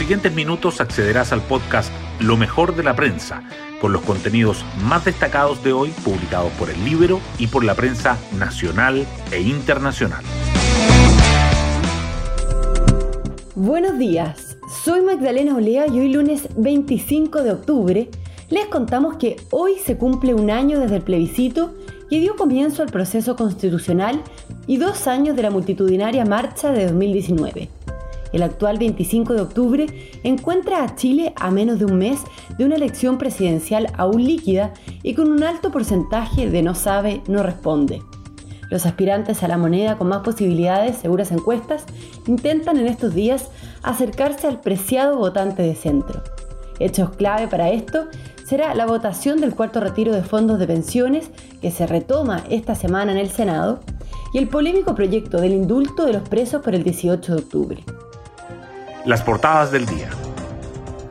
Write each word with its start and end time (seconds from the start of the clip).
siguientes 0.00 0.34
minutos 0.34 0.80
accederás 0.80 1.30
al 1.30 1.42
podcast 1.42 1.92
Lo 2.20 2.38
mejor 2.38 2.74
de 2.74 2.82
la 2.82 2.96
prensa, 2.96 3.42
con 3.82 3.92
los 3.92 4.00
contenidos 4.00 4.64
más 4.82 5.04
destacados 5.04 5.62
de 5.62 5.74
hoy 5.74 5.90
publicados 6.02 6.50
por 6.52 6.70
el 6.70 6.82
Libro 6.86 7.20
y 7.38 7.48
por 7.48 7.64
la 7.64 7.74
prensa 7.74 8.16
nacional 8.38 9.06
e 9.30 9.42
internacional. 9.42 10.24
Buenos 13.54 13.98
días, 13.98 14.56
soy 14.82 15.02
Magdalena 15.02 15.54
Olea 15.54 15.86
y 15.86 16.00
hoy 16.00 16.14
lunes 16.14 16.48
25 16.56 17.42
de 17.42 17.52
octubre 17.52 18.08
les 18.48 18.68
contamos 18.68 19.18
que 19.18 19.36
hoy 19.50 19.74
se 19.84 19.98
cumple 19.98 20.32
un 20.32 20.50
año 20.50 20.80
desde 20.80 20.96
el 20.96 21.02
plebiscito 21.02 21.74
que 22.08 22.20
dio 22.20 22.36
comienzo 22.36 22.82
al 22.82 22.88
proceso 22.88 23.36
constitucional 23.36 24.22
y 24.66 24.78
dos 24.78 25.06
años 25.06 25.36
de 25.36 25.42
la 25.42 25.50
multitudinaria 25.50 26.24
marcha 26.24 26.72
de 26.72 26.86
2019. 26.86 27.68
El 28.32 28.42
actual 28.42 28.78
25 28.78 29.34
de 29.34 29.40
octubre 29.40 29.86
encuentra 30.22 30.84
a 30.84 30.94
Chile 30.94 31.32
a 31.36 31.50
menos 31.50 31.78
de 31.78 31.86
un 31.86 31.98
mes 31.98 32.20
de 32.56 32.64
una 32.64 32.76
elección 32.76 33.18
presidencial 33.18 33.88
aún 33.96 34.24
líquida 34.24 34.72
y 35.02 35.14
con 35.14 35.30
un 35.30 35.42
alto 35.42 35.70
porcentaje 35.70 36.50
de 36.50 36.62
no 36.62 36.74
sabe, 36.74 37.22
no 37.26 37.42
responde. 37.42 38.02
Los 38.70 38.86
aspirantes 38.86 39.42
a 39.42 39.48
la 39.48 39.58
moneda 39.58 39.98
con 39.98 40.08
más 40.08 40.20
posibilidades, 40.20 40.96
seguras 40.96 41.32
encuestas, 41.32 41.84
intentan 42.26 42.78
en 42.78 42.86
estos 42.86 43.14
días 43.14 43.48
acercarse 43.82 44.46
al 44.46 44.60
preciado 44.60 45.18
votante 45.18 45.62
de 45.62 45.74
centro. 45.74 46.22
Hechos 46.78 47.10
clave 47.10 47.48
para 47.48 47.70
esto 47.70 48.06
será 48.46 48.74
la 48.74 48.86
votación 48.86 49.40
del 49.40 49.54
cuarto 49.54 49.80
retiro 49.80 50.12
de 50.12 50.22
fondos 50.22 50.58
de 50.58 50.66
pensiones 50.66 51.30
que 51.60 51.70
se 51.70 51.86
retoma 51.86 52.44
esta 52.48 52.74
semana 52.74 53.12
en 53.12 53.18
el 53.18 53.30
Senado 53.30 53.80
y 54.32 54.38
el 54.38 54.48
polémico 54.48 54.94
proyecto 54.94 55.40
del 55.40 55.52
indulto 55.52 56.04
de 56.04 56.12
los 56.12 56.28
presos 56.28 56.62
por 56.62 56.74
el 56.74 56.84
18 56.84 57.34
de 57.34 57.40
octubre. 57.40 57.84
Las 59.06 59.22
portadas 59.22 59.72
del 59.72 59.86
día. 59.86 60.10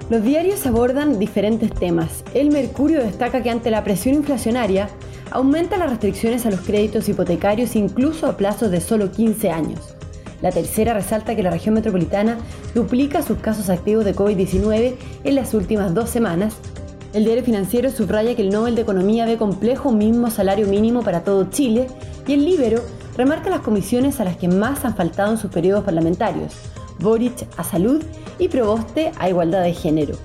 Los 0.10 0.24
diarios 0.24 0.66
abordan 0.68 1.18
diferentes 1.18 1.74
temas. 1.74 2.24
El 2.34 2.52
Mercurio 2.52 3.04
destaca 3.04 3.42
que 3.42 3.50
ante 3.50 3.72
la 3.72 3.84
presión 3.84 4.16
inflacionaria 4.16 4.90
aumenta 5.32 5.78
las 5.78 5.90
restricciones 5.90 6.46
a 6.46 6.52
los 6.52 6.62
créditos 6.62 7.10
hipotecarios 7.10 7.76
incluso 7.76 8.28
a 8.28 8.38
plazos 8.38 8.70
de 8.70 8.80
solo 8.82 9.12
15 9.12 9.50
años. 9.50 9.96
La 10.42 10.52
tercera 10.52 10.94
resalta 10.94 11.36
que 11.36 11.44
la 11.44 11.50
región 11.50 11.76
metropolitana 11.76 12.38
duplica 12.76 13.24
sus 13.24 13.40
casos 13.40 13.70
activos 13.70 14.06
de 14.06 14.16
COVID-19 14.16 14.96
en 15.24 15.36
las 15.36 15.54
últimas 15.54 15.94
dos 15.94 16.10
semanas 16.10 16.56
el 17.12 17.26
diario 17.26 17.44
financiero 17.44 17.90
subraya 17.90 18.36
que 18.36 18.44
el 18.44 18.52
Nobel 18.52 18.76
de 18.76 18.84
Economía 18.84 19.26
ve 19.26 19.36
complejo 19.36 19.92
mismo 19.92 20.30
salario 20.30 20.68
mínimo 20.68 21.02
para 21.02 21.24
todo 21.24 21.50
Chile 21.50 21.88
y 22.28 22.34
el 22.34 22.46
Libero 22.46 22.84
remarca 23.18 23.50
las 23.50 23.62
comisiones 23.62 24.20
a 24.20 24.26
las 24.26 24.38
que 24.38 24.48
más 24.48 24.86
han 24.86 24.96
faltado 24.96 25.32
en 25.32 25.40
sus 25.40 25.50
periodos 25.50 25.84
parlamentarios, 25.84 26.54
Boric 27.00 27.48
a 27.58 27.64
salud 27.64 28.04
y 28.38 28.48
Proboste 28.48 29.12
a 29.18 29.30
igualdad 29.30 29.64
de 29.64 29.74
género. 29.74 30.16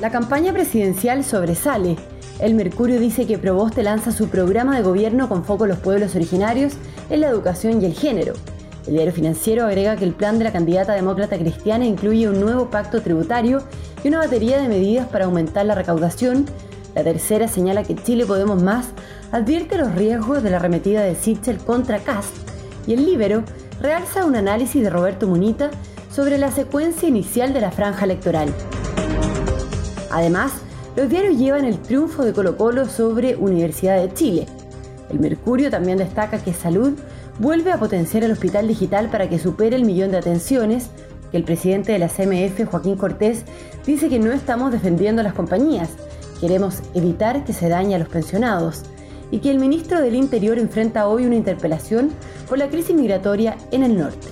La 0.00 0.10
campaña 0.10 0.52
presidencial 0.52 1.24
sobresale. 1.24 1.96
El 2.38 2.54
Mercurio 2.54 2.98
dice 2.98 3.26
que 3.26 3.36
Proboste 3.36 3.82
lanza 3.82 4.12
su 4.12 4.28
programa 4.28 4.76
de 4.76 4.82
gobierno 4.82 5.28
con 5.28 5.44
foco 5.44 5.64
en 5.64 5.70
los 5.70 5.78
pueblos 5.78 6.14
originarios, 6.14 6.72
en 7.10 7.20
la 7.20 7.28
educación 7.28 7.82
y 7.82 7.84
el 7.84 7.92
género. 7.92 8.32
El 8.86 8.94
diario 8.94 9.12
financiero 9.12 9.66
agrega 9.66 9.96
que 9.96 10.04
el 10.04 10.14
plan 10.14 10.38
de 10.38 10.44
la 10.44 10.52
candidata 10.52 10.94
demócrata 10.94 11.36
cristiana 11.36 11.84
incluye 11.84 12.28
un 12.28 12.40
nuevo 12.40 12.70
pacto 12.70 13.02
tributario 13.02 13.62
y 14.02 14.08
una 14.08 14.18
batería 14.18 14.58
de 14.58 14.68
medidas 14.68 15.06
para 15.08 15.26
aumentar 15.26 15.66
la 15.66 15.74
recaudación. 15.74 16.46
La 16.94 17.04
tercera 17.04 17.46
señala 17.46 17.84
que 17.84 17.94
Chile 17.94 18.24
Podemos 18.24 18.62
Más 18.62 18.86
advierte 19.32 19.76
los 19.76 19.94
riesgos 19.94 20.42
de 20.42 20.50
la 20.50 20.56
arremetida 20.56 21.02
de 21.02 21.14
Sichel 21.14 21.58
contra 21.58 21.98
Cast 21.98 22.34
y 22.86 22.94
el 22.94 23.04
Libero 23.04 23.44
realza 23.80 24.24
un 24.24 24.36
análisis 24.36 24.82
de 24.82 24.90
Roberto 24.90 25.26
Munita 25.26 25.70
sobre 26.10 26.38
la 26.38 26.50
secuencia 26.50 27.08
inicial 27.08 27.52
de 27.52 27.60
la 27.60 27.70
franja 27.70 28.04
electoral. 28.04 28.52
Además, 30.10 30.52
los 30.96 31.08
diarios 31.08 31.38
llevan 31.38 31.64
el 31.64 31.78
triunfo 31.78 32.24
de 32.24 32.32
Colo 32.32 32.56
Colo 32.56 32.86
sobre 32.86 33.36
Universidad 33.36 33.96
de 33.96 34.12
Chile. 34.12 34.46
El 35.08 35.20
Mercurio 35.20 35.70
también 35.70 35.98
destaca 35.98 36.38
que 36.38 36.52
Salud 36.52 36.92
vuelve 37.38 37.72
a 37.72 37.78
potenciar 37.78 38.24
el 38.24 38.32
hospital 38.32 38.68
digital 38.68 39.08
para 39.08 39.28
que 39.28 39.38
supere 39.38 39.76
el 39.76 39.84
millón 39.84 40.10
de 40.10 40.18
atenciones, 40.18 40.90
que 41.30 41.36
el 41.36 41.44
presidente 41.44 41.92
de 41.92 42.00
la 42.00 42.08
CMF, 42.08 42.68
Joaquín 42.68 42.96
Cortés, 42.96 43.44
dice 43.86 44.08
que 44.08 44.18
no 44.18 44.32
estamos 44.32 44.72
defendiendo 44.72 45.20
a 45.20 45.24
las 45.24 45.34
compañías, 45.34 45.90
queremos 46.40 46.82
evitar 46.94 47.44
que 47.44 47.52
se 47.52 47.68
dañe 47.68 47.94
a 47.94 47.98
los 47.98 48.08
pensionados, 48.08 48.82
y 49.30 49.38
que 49.38 49.50
el 49.50 49.58
ministro 49.58 50.00
del 50.00 50.14
Interior 50.14 50.58
enfrenta 50.58 51.06
hoy 51.06 51.26
una 51.26 51.36
interpelación 51.36 52.10
por 52.48 52.58
la 52.58 52.68
crisis 52.68 52.94
migratoria 52.94 53.56
en 53.70 53.84
el 53.84 53.98
norte. 53.98 54.28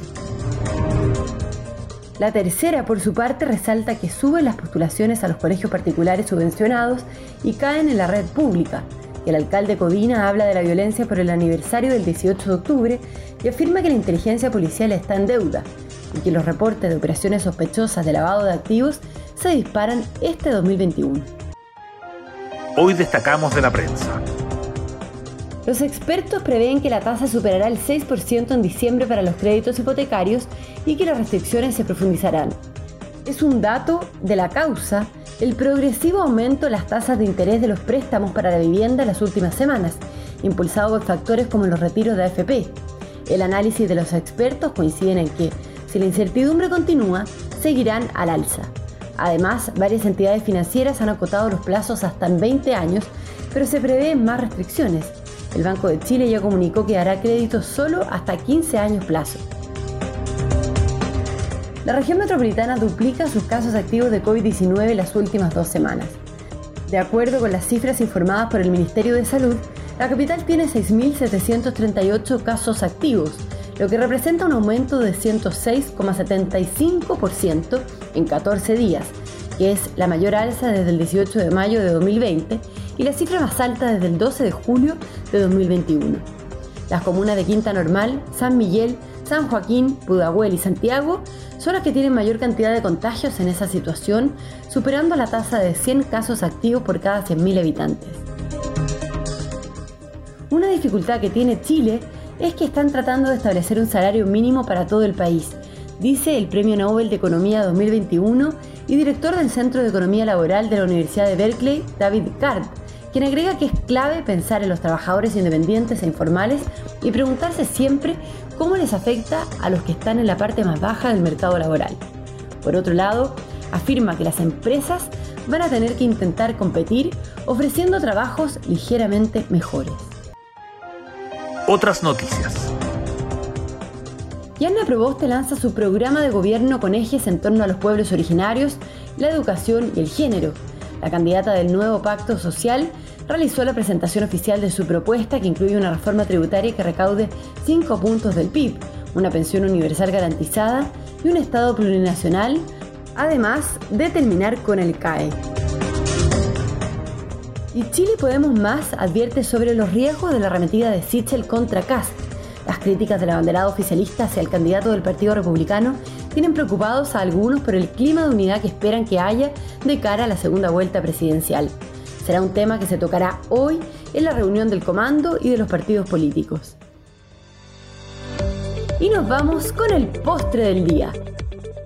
La 2.18 2.32
tercera, 2.32 2.84
por 2.84 2.98
su 2.98 3.14
parte, 3.14 3.44
resalta 3.44 3.94
que 3.94 4.10
suben 4.10 4.44
las 4.44 4.56
postulaciones 4.56 5.22
a 5.22 5.28
los 5.28 5.36
colegios 5.36 5.70
particulares 5.70 6.26
subvencionados 6.26 7.02
y 7.44 7.52
caen 7.52 7.88
en 7.88 7.96
la 7.96 8.08
red 8.08 8.24
pública. 8.24 8.82
El 9.24 9.36
alcalde 9.36 9.76
Codina 9.76 10.28
habla 10.28 10.46
de 10.46 10.54
la 10.54 10.62
violencia 10.62 11.06
por 11.06 11.20
el 11.20 11.30
aniversario 11.30 11.92
del 11.92 12.04
18 12.04 12.48
de 12.48 12.54
octubre 12.54 13.00
y 13.42 13.48
afirma 13.48 13.82
que 13.82 13.90
la 13.90 13.94
inteligencia 13.94 14.50
policial 14.50 14.90
está 14.90 15.14
en 15.14 15.26
deuda 15.26 15.62
y 16.16 16.20
que 16.20 16.32
los 16.32 16.44
reportes 16.44 16.90
de 16.90 16.96
operaciones 16.96 17.42
sospechosas 17.42 18.04
de 18.04 18.12
lavado 18.12 18.44
de 18.44 18.52
activos 18.52 19.00
se 19.34 19.50
disparan 19.50 20.02
este 20.20 20.50
2021. 20.50 21.22
Hoy 22.76 22.94
destacamos 22.94 23.54
de 23.54 23.60
la 23.60 23.70
prensa. 23.70 24.20
Los 25.68 25.82
expertos 25.82 26.42
prevén 26.42 26.80
que 26.80 26.88
la 26.88 27.00
tasa 27.00 27.26
superará 27.26 27.66
el 27.66 27.76
6% 27.76 28.52
en 28.52 28.62
diciembre 28.62 29.06
para 29.06 29.20
los 29.20 29.34
créditos 29.34 29.78
hipotecarios 29.78 30.48
y 30.86 30.96
que 30.96 31.04
las 31.04 31.18
restricciones 31.18 31.74
se 31.74 31.84
profundizarán. 31.84 32.48
Es 33.26 33.42
un 33.42 33.60
dato 33.60 34.00
de 34.22 34.34
la 34.34 34.48
causa 34.48 35.06
el 35.42 35.54
progresivo 35.54 36.22
aumento 36.22 36.64
de 36.64 36.72
las 36.72 36.86
tasas 36.86 37.18
de 37.18 37.26
interés 37.26 37.60
de 37.60 37.68
los 37.68 37.80
préstamos 37.80 38.30
para 38.30 38.50
la 38.50 38.60
vivienda 38.60 39.02
en 39.02 39.08
las 39.08 39.20
últimas 39.20 39.54
semanas, 39.54 39.96
impulsado 40.42 40.88
por 40.88 41.06
factores 41.06 41.48
como 41.48 41.66
los 41.66 41.80
retiros 41.80 42.16
de 42.16 42.24
AFP. 42.24 42.66
El 43.28 43.42
análisis 43.42 43.86
de 43.86 43.94
los 43.94 44.14
expertos 44.14 44.72
coincide 44.72 45.20
en 45.20 45.28
que 45.28 45.50
si 45.86 45.98
la 45.98 46.06
incertidumbre 46.06 46.70
continúa, 46.70 47.24
seguirán 47.60 48.08
al 48.14 48.30
alza. 48.30 48.62
Además, 49.18 49.70
varias 49.76 50.06
entidades 50.06 50.42
financieras 50.42 51.02
han 51.02 51.10
acotado 51.10 51.50
los 51.50 51.60
plazos 51.60 52.04
hasta 52.04 52.24
en 52.24 52.40
20 52.40 52.74
años, 52.74 53.04
pero 53.52 53.66
se 53.66 53.82
prevén 53.82 54.24
más 54.24 54.40
restricciones. 54.40 55.17
El 55.54 55.62
Banco 55.62 55.88
de 55.88 55.98
Chile 55.98 56.28
ya 56.28 56.40
comunicó 56.40 56.86
que 56.86 56.98
hará 56.98 57.20
créditos 57.20 57.66
solo 57.66 58.06
hasta 58.10 58.36
15 58.36 58.78
años 58.78 59.04
plazo. 59.04 59.38
La 61.84 61.96
región 61.96 62.18
metropolitana 62.18 62.76
duplica 62.76 63.28
sus 63.28 63.44
casos 63.44 63.74
activos 63.74 64.10
de 64.10 64.22
COVID-19 64.22 64.94
las 64.94 65.16
últimas 65.16 65.54
dos 65.54 65.68
semanas. 65.68 66.06
De 66.90 66.98
acuerdo 66.98 67.40
con 67.40 67.50
las 67.50 67.66
cifras 67.66 68.00
informadas 68.00 68.50
por 68.50 68.60
el 68.60 68.70
Ministerio 68.70 69.14
de 69.14 69.24
Salud, 69.24 69.56
la 69.98 70.08
capital 70.08 70.44
tiene 70.44 70.66
6.738 70.66 72.42
casos 72.42 72.82
activos, 72.82 73.32
lo 73.78 73.88
que 73.88 73.96
representa 73.96 74.44
un 74.46 74.52
aumento 74.52 74.98
de 74.98 75.14
106,75% 75.14 77.80
en 78.14 78.24
14 78.24 78.74
días, 78.74 79.04
que 79.58 79.72
es 79.72 79.90
la 79.96 80.06
mayor 80.06 80.36
alza 80.36 80.68
desde 80.68 80.90
el 80.90 80.98
18 80.98 81.38
de 81.40 81.50
mayo 81.50 81.80
de 81.80 81.92
2020 81.92 82.60
y 82.96 83.02
la 83.02 83.12
cifra 83.12 83.40
más 83.40 83.60
alta 83.60 83.92
desde 83.92 84.06
el 84.06 84.16
12 84.16 84.44
de 84.44 84.50
julio 84.52 84.96
de 85.32 85.40
2021. 85.40 86.16
Las 86.88 87.02
comunas 87.02 87.36
de 87.36 87.44
Quinta 87.44 87.72
Normal, 87.72 88.22
San 88.34 88.56
Miguel, 88.56 88.96
San 89.24 89.48
Joaquín, 89.48 89.96
Pudahuel 89.96 90.54
y 90.54 90.58
Santiago 90.58 91.20
son 91.58 91.74
las 91.74 91.82
que 91.82 91.92
tienen 91.92 92.14
mayor 92.14 92.38
cantidad 92.38 92.72
de 92.72 92.80
contagios 92.80 93.40
en 93.40 93.48
esa 93.48 93.66
situación, 93.66 94.32
superando 94.70 95.16
la 95.16 95.26
tasa 95.26 95.58
de 95.58 95.74
100 95.74 96.04
casos 96.04 96.42
activos 96.42 96.82
por 96.82 97.00
cada 97.00 97.24
100.000 97.24 97.58
habitantes. 97.58 98.08
Una 100.50 100.68
dificultad 100.68 101.20
que 101.20 101.28
tiene 101.28 101.60
Chile 101.60 102.00
es 102.38 102.54
que 102.54 102.64
están 102.64 102.90
tratando 102.90 103.28
de 103.28 103.36
establecer 103.36 103.78
un 103.78 103.86
salario 103.86 104.24
mínimo 104.24 104.64
para 104.64 104.86
todo 104.86 105.02
el 105.02 105.12
país, 105.12 105.50
dice 106.00 106.38
el 106.38 106.46
Premio 106.46 106.76
Nobel 106.76 107.10
de 107.10 107.16
Economía 107.16 107.64
2021 107.64 108.50
y 108.88 108.96
director 108.96 109.36
del 109.36 109.50
Centro 109.50 109.82
de 109.82 109.90
Economía 109.90 110.24
Laboral 110.24 110.70
de 110.70 110.78
la 110.78 110.84
Universidad 110.84 111.26
de 111.26 111.36
Berkeley, 111.36 111.84
David 111.98 112.24
Card, 112.40 112.64
quien 113.12 113.24
agrega 113.24 113.58
que 113.58 113.66
es 113.66 113.72
clave 113.86 114.22
pensar 114.22 114.62
en 114.62 114.70
los 114.70 114.80
trabajadores 114.80 115.36
independientes 115.36 116.02
e 116.02 116.06
informales 116.06 116.62
y 117.02 117.10
preguntarse 117.10 117.64
siempre 117.64 118.16
cómo 118.56 118.76
les 118.76 118.92
afecta 118.92 119.44
a 119.62 119.70
los 119.70 119.82
que 119.82 119.92
están 119.92 120.18
en 120.18 120.26
la 120.26 120.36
parte 120.36 120.64
más 120.64 120.80
baja 120.80 121.10
del 121.10 121.22
mercado 121.22 121.58
laboral. 121.58 121.94
Por 122.62 122.76
otro 122.76 122.94
lado, 122.94 123.36
afirma 123.72 124.16
que 124.16 124.24
las 124.24 124.40
empresas 124.40 125.04
van 125.46 125.62
a 125.62 125.68
tener 125.68 125.94
que 125.96 126.04
intentar 126.04 126.56
competir 126.56 127.10
ofreciendo 127.46 128.00
trabajos 128.00 128.58
ligeramente 128.66 129.44
mejores. 129.48 129.94
Otras 131.66 132.02
noticias. 132.02 132.72
Yanna 134.60 134.84
Proboste 134.84 135.28
lanza 135.28 135.54
su 135.54 135.72
programa 135.72 136.20
de 136.20 136.30
gobierno 136.30 136.80
con 136.80 136.96
ejes 136.96 137.28
en 137.28 137.38
torno 137.38 137.62
a 137.62 137.68
los 137.68 137.76
pueblos 137.76 138.10
originarios, 138.10 138.76
la 139.16 139.30
educación 139.30 139.92
y 139.94 140.00
el 140.00 140.08
género. 140.08 140.52
La 141.00 141.12
candidata 141.12 141.52
del 141.52 141.72
nuevo 141.72 142.02
pacto 142.02 142.38
social 142.38 142.90
realizó 143.28 143.64
la 143.64 143.72
presentación 143.72 144.24
oficial 144.24 144.60
de 144.60 144.72
su 144.72 144.84
propuesta 144.84 145.38
que 145.38 145.46
incluye 145.46 145.76
una 145.76 145.92
reforma 145.92 146.24
tributaria 146.24 146.74
que 146.74 146.82
recaude 146.82 147.28
5 147.66 148.00
puntos 148.00 148.34
del 148.34 148.48
PIB, 148.48 148.74
una 149.14 149.30
pensión 149.30 149.64
universal 149.64 150.10
garantizada 150.10 150.90
y 151.22 151.28
un 151.28 151.36
Estado 151.36 151.76
plurinacional, 151.76 152.58
además 153.14 153.78
de 153.90 154.10
terminar 154.10 154.56
con 154.62 154.80
el 154.80 154.98
CAE. 154.98 155.30
Y 157.74 157.88
Chile 157.92 158.12
Podemos 158.18 158.58
Más 158.58 158.92
advierte 158.94 159.44
sobre 159.44 159.76
los 159.76 159.92
riesgos 159.92 160.32
de 160.32 160.40
la 160.40 160.48
arremetida 160.48 160.90
de 160.90 161.00
Sichel 161.00 161.46
contra 161.46 161.82
Cast. 161.82 162.27
Las 162.68 162.80
críticas 162.80 163.18
de 163.18 163.24
la 163.24 163.36
banderada 163.36 163.66
oficialista 163.66 164.24
hacia 164.24 164.42
el 164.42 164.50
candidato 164.50 164.92
del 164.92 165.00
Partido 165.00 165.34
Republicano 165.34 165.94
tienen 166.34 166.52
preocupados 166.52 167.14
a 167.14 167.20
algunos 167.20 167.62
por 167.62 167.74
el 167.74 167.88
clima 167.88 168.24
de 168.24 168.34
unidad 168.34 168.60
que 168.60 168.66
esperan 168.66 169.06
que 169.06 169.18
haya 169.18 169.52
de 169.86 170.00
cara 170.00 170.24
a 170.24 170.26
la 170.26 170.36
segunda 170.36 170.68
vuelta 170.68 171.00
presidencial. 171.00 171.70
Será 172.26 172.42
un 172.42 172.50
tema 172.50 172.78
que 172.78 172.84
se 172.84 172.98
tocará 172.98 173.40
hoy 173.48 173.80
en 174.12 174.22
la 174.22 174.32
reunión 174.32 174.68
del 174.68 174.84
comando 174.84 175.38
y 175.40 175.48
de 175.48 175.56
los 175.56 175.66
partidos 175.66 176.10
políticos. 176.10 176.76
Y 179.00 179.08
nos 179.08 179.26
vamos 179.26 179.72
con 179.72 179.90
el 179.90 180.08
postre 180.08 180.64
del 180.64 180.86
día. 180.86 181.10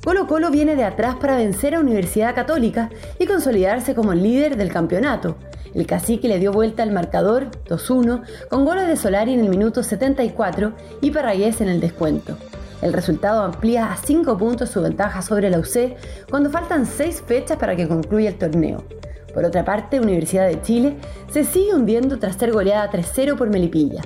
Colo 0.02 0.26
Colo 0.26 0.50
viene 0.50 0.74
de 0.74 0.82
atrás 0.82 1.14
para 1.14 1.36
vencer 1.36 1.76
a 1.76 1.80
Universidad 1.80 2.34
Católica 2.34 2.90
y 3.20 3.26
consolidarse 3.26 3.94
como 3.94 4.12
el 4.12 4.20
líder 4.24 4.56
del 4.56 4.72
campeonato. 4.72 5.36
El 5.74 5.86
cacique 5.86 6.28
le 6.28 6.38
dio 6.38 6.52
vuelta 6.52 6.82
al 6.82 6.92
marcador 6.92 7.50
2-1 7.66 8.22
con 8.50 8.64
goles 8.64 8.86
de 8.86 8.96
Solari 8.96 9.32
en 9.32 9.40
el 9.40 9.48
minuto 9.48 9.82
74 9.82 10.72
y 11.00 11.10
Parragués 11.10 11.60
en 11.60 11.68
el 11.68 11.80
descuento. 11.80 12.36
El 12.82 12.92
resultado 12.92 13.42
amplía 13.42 13.92
a 13.92 13.96
5 13.96 14.36
puntos 14.36 14.70
su 14.70 14.82
ventaja 14.82 15.22
sobre 15.22 15.48
la 15.48 15.58
UC 15.58 15.96
cuando 16.28 16.50
faltan 16.50 16.84
6 16.84 17.22
fechas 17.26 17.56
para 17.56 17.76
que 17.76 17.88
concluya 17.88 18.28
el 18.28 18.38
torneo. 18.38 18.84
Por 19.32 19.44
otra 19.44 19.64
parte, 19.64 19.98
Universidad 19.98 20.46
de 20.46 20.60
Chile 20.60 20.96
se 21.30 21.44
sigue 21.44 21.74
hundiendo 21.74 22.18
tras 22.18 22.36
ser 22.36 22.52
goleada 22.52 22.90
3-0 22.90 23.36
por 23.36 23.48
Melipilla. 23.48 24.02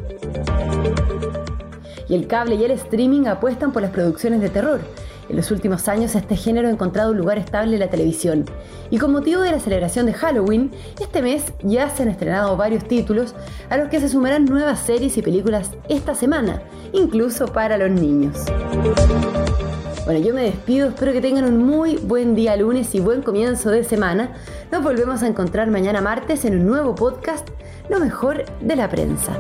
Y 2.09 2.15
el 2.15 2.29
cable 2.29 2.55
y 2.55 2.65
el 2.65 2.71
streaming 2.73 3.27
apuestan 3.27 3.73
por 3.73 3.83
las 3.83 3.91
producciones 3.91 4.41
de 4.41 4.51
terror, 4.51 4.81
en 5.29 5.37
los 5.37 5.51
últimos 5.51 5.89
años 5.89 6.15
este 6.15 6.37
género 6.37 6.69
ha 6.69 6.71
encontrado 6.71 7.11
un 7.11 7.19
lugar 7.19 7.39
estable 7.39 7.75
en 7.75 7.81
la 7.81 7.91
televisión 7.91 8.45
y 8.91 8.99
con 8.99 9.13
motivo 9.13 9.41
de 9.43 9.53
la 9.53 9.61
celebración 9.61 10.07
de 10.07 10.15
Halloween, 10.15 10.71
este 11.01 11.23
mes 11.23 11.53
ya 11.63 11.91
se 11.91 12.03
han 12.03 12.09
estrenado 12.09 12.57
varios 12.57 12.85
títulos 12.85 13.35
a 13.71 13.77
los 13.77 13.89
que 13.89 14.01
se 14.01 14.09
sumarán 14.09 14.45
nuevas 14.45 14.81
series 14.81 15.17
y 15.17 15.23
películas 15.23 15.71
esta 15.89 16.15
semana, 16.15 16.63
incluso 16.93 17.47
para 17.47 17.79
los 17.79 17.91
niños. 17.91 18.37
Bueno, 20.05 20.25
yo 20.25 20.33
me 20.33 20.43
despido, 20.43 20.89
espero 20.89 21.13
que 21.13 21.21
tengan 21.21 21.45
un 21.45 21.65
muy 21.65 21.97
buen 21.97 22.37
día 22.37 22.57
lunes 22.57 22.95
y 22.95 23.01
buen 23.01 23.23
comienzo 23.23 23.71
de 23.71 23.83
semana. 23.83 24.37
Nos 24.71 24.85
volvemos 24.85 25.25
a 25.25 25.27
encontrar 25.27 25.69
mañana 25.69 26.01
martes 26.01 26.45
en 26.45 26.55
un 26.61 26.67
nuevo 26.67 26.95
podcast, 26.95 27.49
Lo 27.89 27.99
mejor 27.99 28.45
de 28.61 28.77
la 28.77 28.89
prensa. 28.89 29.33